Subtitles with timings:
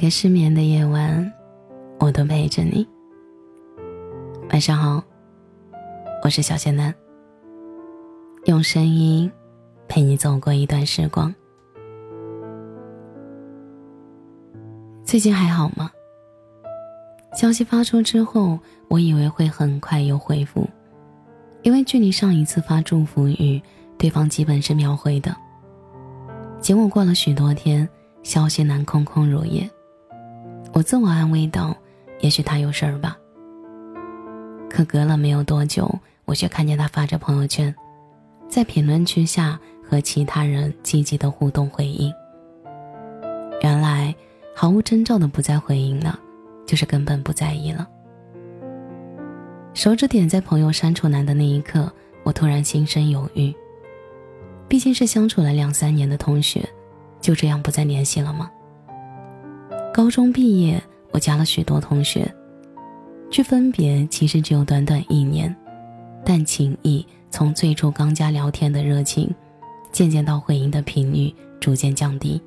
[0.00, 1.30] 个失眠的夜晚，
[1.98, 2.88] 我都陪着你。
[4.48, 5.04] 晚上好，
[6.24, 6.94] 我是小仙男。
[8.46, 9.30] 用声音
[9.86, 11.34] 陪你走过一段时光。
[15.04, 15.90] 最近还好吗？
[17.34, 20.66] 消息发出之后，我以为会很快有回复，
[21.62, 23.60] 因为距离上一次发祝福语，
[23.98, 25.36] 对方基本是秒回的。
[26.58, 27.86] 结果过了许多天，
[28.22, 29.70] 消息栏空空如也。
[30.72, 31.76] 我自我安慰道
[32.20, 33.16] ：“也许他有事儿吧。”
[34.70, 35.92] 可隔了没有多久，
[36.24, 37.74] 我却看见他发着朋友圈，
[38.48, 42.12] 在评论区下和其他人积极的互动回应。
[43.62, 44.14] 原来
[44.54, 46.18] 毫无征兆的不再回应了，
[46.66, 47.86] 就是根本不在意了。
[49.74, 53.54] 手指点在朋友删除栏的那一刻，我突然心生犹豫。
[54.68, 56.64] 毕竟是相处了两三年的同学，
[57.20, 58.48] 就这样不再联系了吗？
[59.92, 62.32] 高中毕业，我加了许多同学，
[63.28, 65.54] 据分别其实只有短短一年，
[66.24, 69.28] 但情谊从最初刚加聊天的热情，
[69.90, 72.40] 渐渐到回应的频率逐渐降低。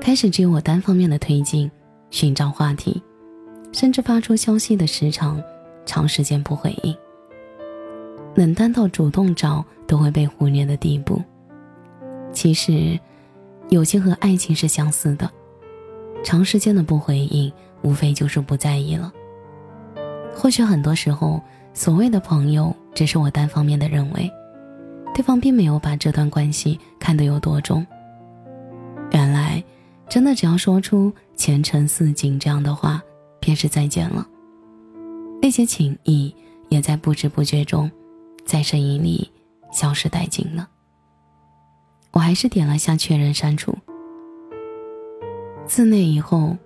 [0.00, 1.70] 开始只有我单方面的推进，
[2.10, 3.02] 寻找话题，
[3.70, 5.42] 甚至发出消息的时长，
[5.84, 6.96] 长时间不回应。
[8.34, 11.20] 冷淡到主动找都会被忽略的地步。
[12.32, 12.98] 其实，
[13.68, 15.30] 友情和爱情是相似的。
[16.24, 17.52] 长时间的不回应，
[17.82, 19.12] 无非就是不在意了。
[20.34, 21.40] 或许很多时候，
[21.72, 24.30] 所谓的朋友，只是我单方面的认为，
[25.14, 27.86] 对方并没有把这段关系看得有多重。
[29.12, 29.62] 原来，
[30.08, 33.02] 真的只要说出“前程似锦”这样的话，
[33.40, 34.26] 便是再见了。
[35.40, 36.34] 那些情谊，
[36.68, 37.90] 也在不知不觉中，
[38.44, 39.30] 在声音里
[39.72, 40.68] 消失殆尽了。
[42.12, 43.76] 我还是点了下确认删除。
[45.68, 46.56] 自那以后，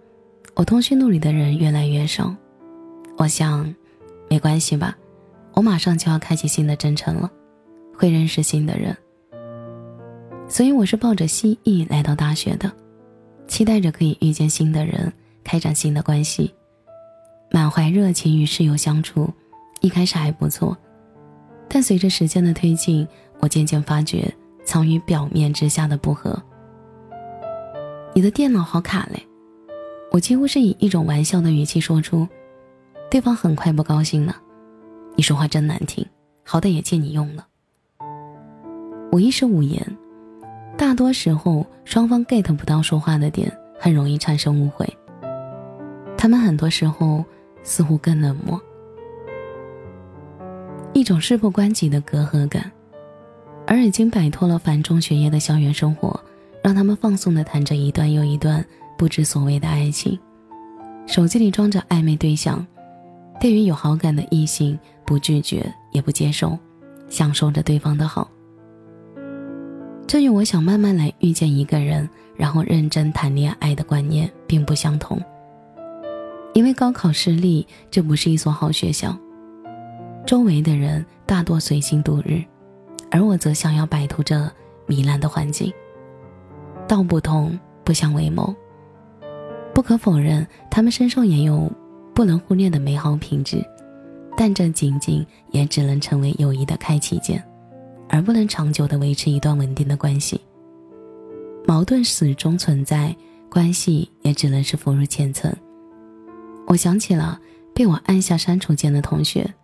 [0.55, 2.33] 我通讯录里的人越来越少。
[3.19, 3.75] 我想，
[4.31, 4.97] 没关系吧，
[5.55, 7.29] 我马上就要开启新的征程了，
[7.99, 8.97] 会认识新的人。
[10.49, 12.71] 所以我是抱着心意来到大学的，
[13.49, 15.13] 期待着可以遇见新的人，
[15.43, 16.55] 开展新的关系，
[17.51, 19.29] 满怀热情与室友相处。
[19.81, 20.79] 一开始还不错，
[21.69, 23.07] 但随着时间的推进，
[23.41, 24.33] 我渐渐发觉
[24.65, 26.41] 藏于表面之下的不和。
[28.15, 29.27] 你的电脑好卡嘞，
[30.11, 32.29] 我几乎是以一种玩笑的语气说出，
[33.11, 34.37] 对方很快不高兴了。
[35.17, 36.07] 你说话真难听，
[36.45, 37.47] 好歹也借你用了。
[39.11, 39.85] 我一时无言。
[40.77, 44.87] 大多时候，双方 get 不到说话的点，很容易产生误会。
[46.19, 47.25] 他们很多时候
[47.63, 48.61] 似乎更冷漠，
[50.93, 52.71] 一种事不关己的隔阂感，
[53.67, 56.19] 而已经摆脱了繁重学业的校园生活。
[56.63, 58.65] 让他们放松地谈着一段又一段
[58.97, 60.19] 不知所谓的爱情，
[61.07, 62.65] 手机里装着暧昧对象，
[63.41, 66.57] 对于有好感的异性不拒绝也不接受，
[67.09, 68.31] 享受着对方的好。
[70.07, 75.21] 这与我想慢慢来遇见一个人，然后认真谈恋爱的观念并不相同。
[76.55, 79.17] 因为高考失利，这不是一所好学校，
[80.27, 82.45] 周围的人大多随心度日，
[83.11, 84.37] 而我则想要摆脱这
[84.87, 85.73] 糜烂的环境。
[86.89, 88.55] 道不同不相为谋。
[89.75, 91.71] 不可否认，他们身上也有
[92.15, 93.65] 不能忽略的美好品质，
[94.37, 97.43] 但这仅仅也只能成为友谊的开启键，
[98.09, 100.39] 而不能长久的维持一段稳定的关系。
[101.67, 103.17] 矛盾始终存在，
[103.49, 105.51] 关系也只能是浮入浅层。
[106.67, 107.41] 我想起了
[107.75, 109.55] 被我按下删除键的同学，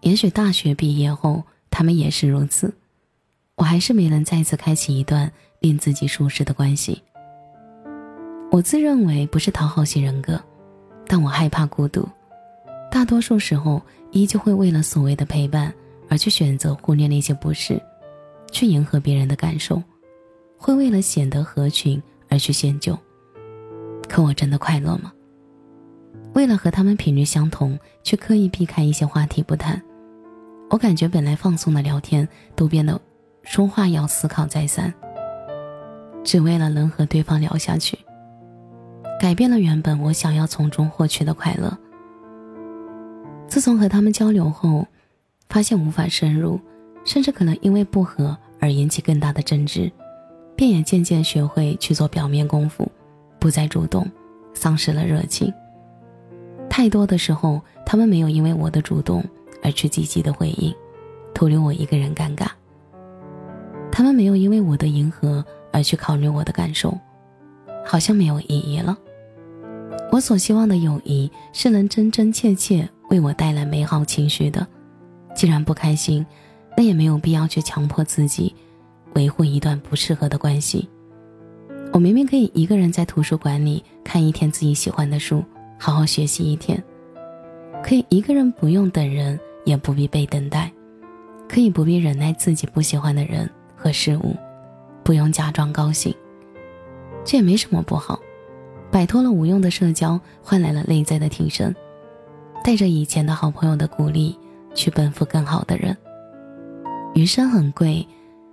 [0.00, 2.74] 也许大学毕业后他们也是如此。
[3.54, 5.30] 我还是没能再次开启一段。
[5.60, 7.02] 令自己舒适的关系。
[8.50, 10.40] 我自认为不是讨好型人格，
[11.06, 12.08] 但我害怕孤独，
[12.90, 13.80] 大多数时候
[14.10, 15.72] 依旧会为了所谓的陪伴
[16.08, 17.80] 而去选择忽略那些不是，
[18.50, 19.82] 去迎合别人的感受，
[20.56, 22.98] 会为了显得合群而去迁就。
[24.08, 25.12] 可我真的快乐吗？
[26.34, 29.80] 为了和他们频率相同，去刻意避开一些话题不谈，
[30.70, 32.26] 我感觉本来放松的聊天
[32.56, 32.98] 都变得
[33.42, 34.92] 说话要思考再三。
[36.28, 37.98] 只为了能和对方聊下去，
[39.18, 41.74] 改变了原本我想要从中获取的快乐。
[43.46, 44.86] 自从和他们交流后，
[45.48, 46.60] 发现无法深入，
[47.02, 49.90] 甚至可能因为不和而引起更大的争执，
[50.54, 52.86] 便也渐渐学会去做表面功夫，
[53.38, 54.06] 不再主动，
[54.52, 55.50] 丧失了热情。
[56.68, 59.24] 太多的时候，他们没有因为我的主动
[59.62, 60.74] 而去积极的回应，
[61.32, 62.48] 徒留我一个人尴尬。
[63.90, 65.42] 他们没有因为我的迎合
[65.72, 66.96] 而去考虑我的感受，
[67.84, 68.96] 好像没有意义了。
[70.10, 74.66] 我所希望的友谊是能真真切切为我带来美好情绪的。
[75.34, 76.24] 既然不开心，
[76.76, 78.54] 那也没有必要去强迫自己
[79.14, 80.88] 维护一段不适合的关系。
[81.92, 85.44] 我明明可以一个人在图书馆里看一天自己喜欢的书，
[85.78, 86.78] 好好学习一天；
[87.82, 90.70] 可以一个人不用等人，也不必被等待；
[91.48, 94.36] 可以不必忍耐自己不喜欢的人和事物，
[95.08, 96.14] 不用假装高兴。
[97.24, 98.20] 这也没什么不好。
[98.90, 101.74] 摆脱了无用的社交，换来了内在的提升。
[102.62, 104.38] 带着以前的好朋友的鼓励，
[104.74, 105.96] 去奔赴更好的人。
[107.14, 108.06] 余生很贵，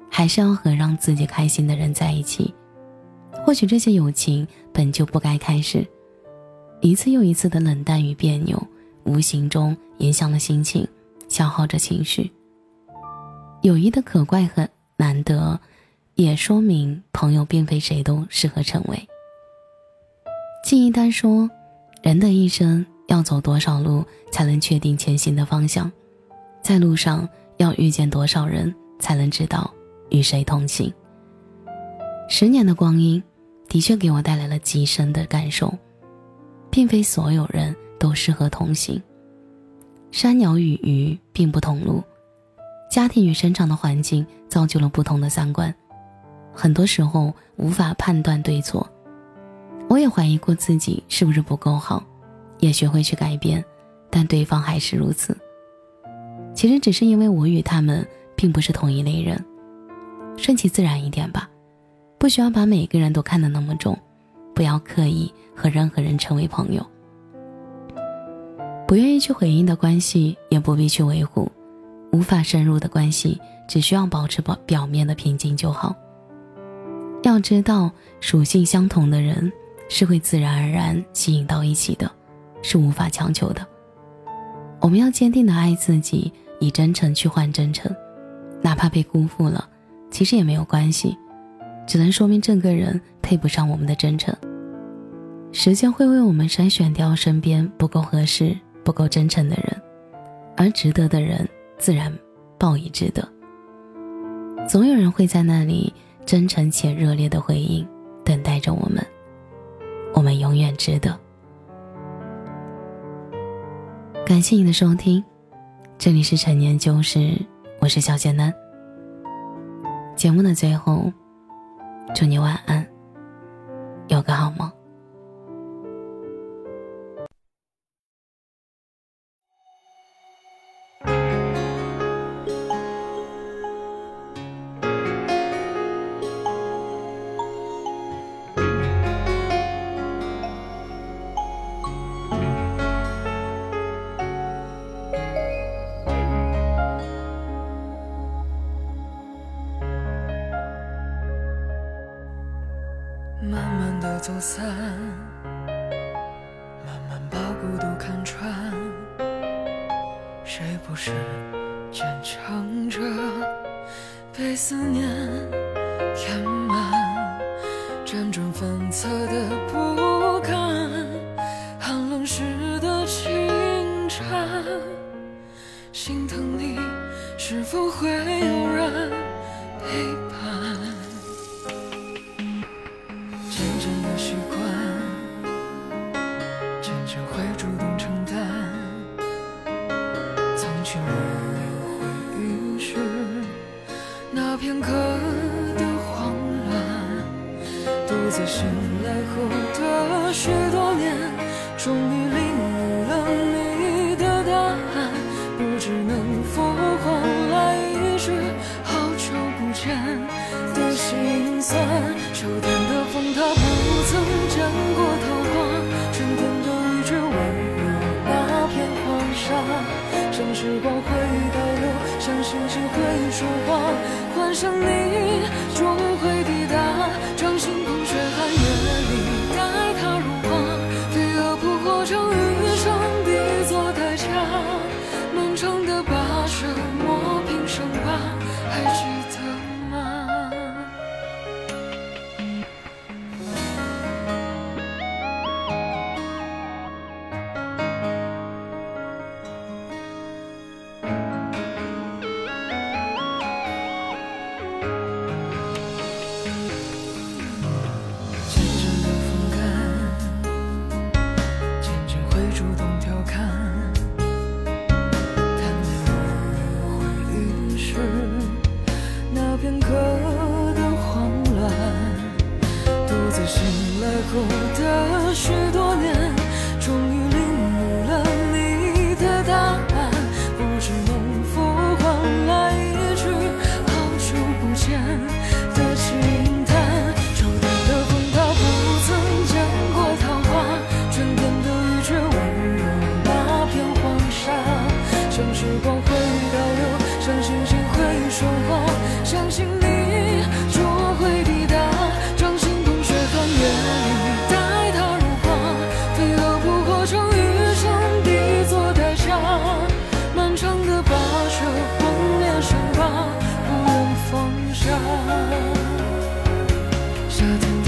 [0.10, 2.54] 还是要和让自己开心的人在一起。
[3.46, 5.86] 或许这些友情本就不该开始，
[6.80, 8.66] 一次又一次的冷淡与别扭，
[9.04, 10.88] 无形中影响了心情，
[11.28, 12.32] 消耗着情绪。
[13.62, 14.66] 友谊的可贵和
[14.96, 15.60] 难得，
[16.16, 19.08] 也说明朋友并非谁都适合成为。
[20.64, 21.50] 季一丹说
[22.02, 25.92] ：“人的一生要走多少路，才能确定前行的方向？
[26.62, 27.28] 在路上
[27.58, 29.72] 要遇见多少人，才能知道
[30.10, 30.92] 与谁同行？”
[32.30, 33.22] 十年的光阴，
[33.68, 35.72] 的确给我带来了极深的感受，
[36.72, 39.00] 并非所有人都适合同行。
[40.12, 42.02] 山鸟与鱼并不同路，
[42.90, 45.76] 家庭与生长的环境造就了不同的三观，
[46.56, 48.90] 很多时候无法判断对错。
[49.88, 52.04] 我也怀疑过自己是不是不够好，
[52.60, 53.64] 也学会去改变，
[54.10, 55.38] 但对方还是如此。
[56.56, 59.44] 其实只是因为我与他们并不是同一类人，
[60.38, 61.50] 顺其自然一点吧，
[62.18, 63.96] 不需要把每个人都看得那么重，
[64.56, 66.84] 不要刻意和任何人成为朋友。
[68.88, 71.52] 不愿意去回应的关系也不必去维护，
[72.12, 75.96] 无法深入的关系只需要保持表表面的平静就好。
[77.36, 77.92] 要知道，
[78.22, 79.52] 属性相同的人。
[79.88, 82.12] 是会自然而然吸引到一起的，
[82.64, 83.64] 是无法强求的。
[84.82, 87.96] 我们要坚定的爱自己，以真诚去换真诚，
[88.64, 89.70] 哪怕被辜负了，
[90.10, 91.16] 其实也没有关系，
[91.86, 94.36] 只能说明这个人配不上我们的真诚。
[95.52, 99.82] 时间会为我们筛选掉身边不够合适、不够真诚的人，
[100.58, 101.48] 而值得的人
[101.78, 102.12] 自然
[102.58, 103.24] 报以值得。
[104.68, 105.94] 总有人会在那里
[106.26, 107.88] 真诚且热烈的回应，
[108.24, 109.06] 等待着我们。
[110.14, 111.18] 我们永远值得。
[114.26, 115.24] 感谢你的收听，
[116.00, 117.40] 这里是陈年旧事，
[117.80, 118.52] 我是小简单。
[120.16, 121.12] 节目的最后，
[122.16, 122.84] 祝你晚安，
[124.08, 124.72] 有个好梦。
[154.26, 154.66] 走散，
[156.84, 158.74] 慢慢把孤独看穿。
[160.44, 161.12] 谁不是
[161.92, 163.00] 坚强着，
[164.36, 165.08] 被思念
[166.16, 167.40] 填满，
[168.04, 169.34] 辗转反侧的
[169.72, 170.60] 不甘，
[171.80, 172.42] 寒冷时
[172.82, 173.30] 的轻
[174.10, 174.26] 颤，
[175.92, 176.80] 心疼你
[177.38, 179.12] 是否会有人
[179.82, 180.25] 陪
[183.56, 184.55] 片
[223.38, 223.82] 束光
[224.34, 225.42] 换上你
[273.48, 274.42] 醒来后
[274.76, 276.15] 的许多年，
[315.26, 315.66] 下。
[317.30, 317.85] 夏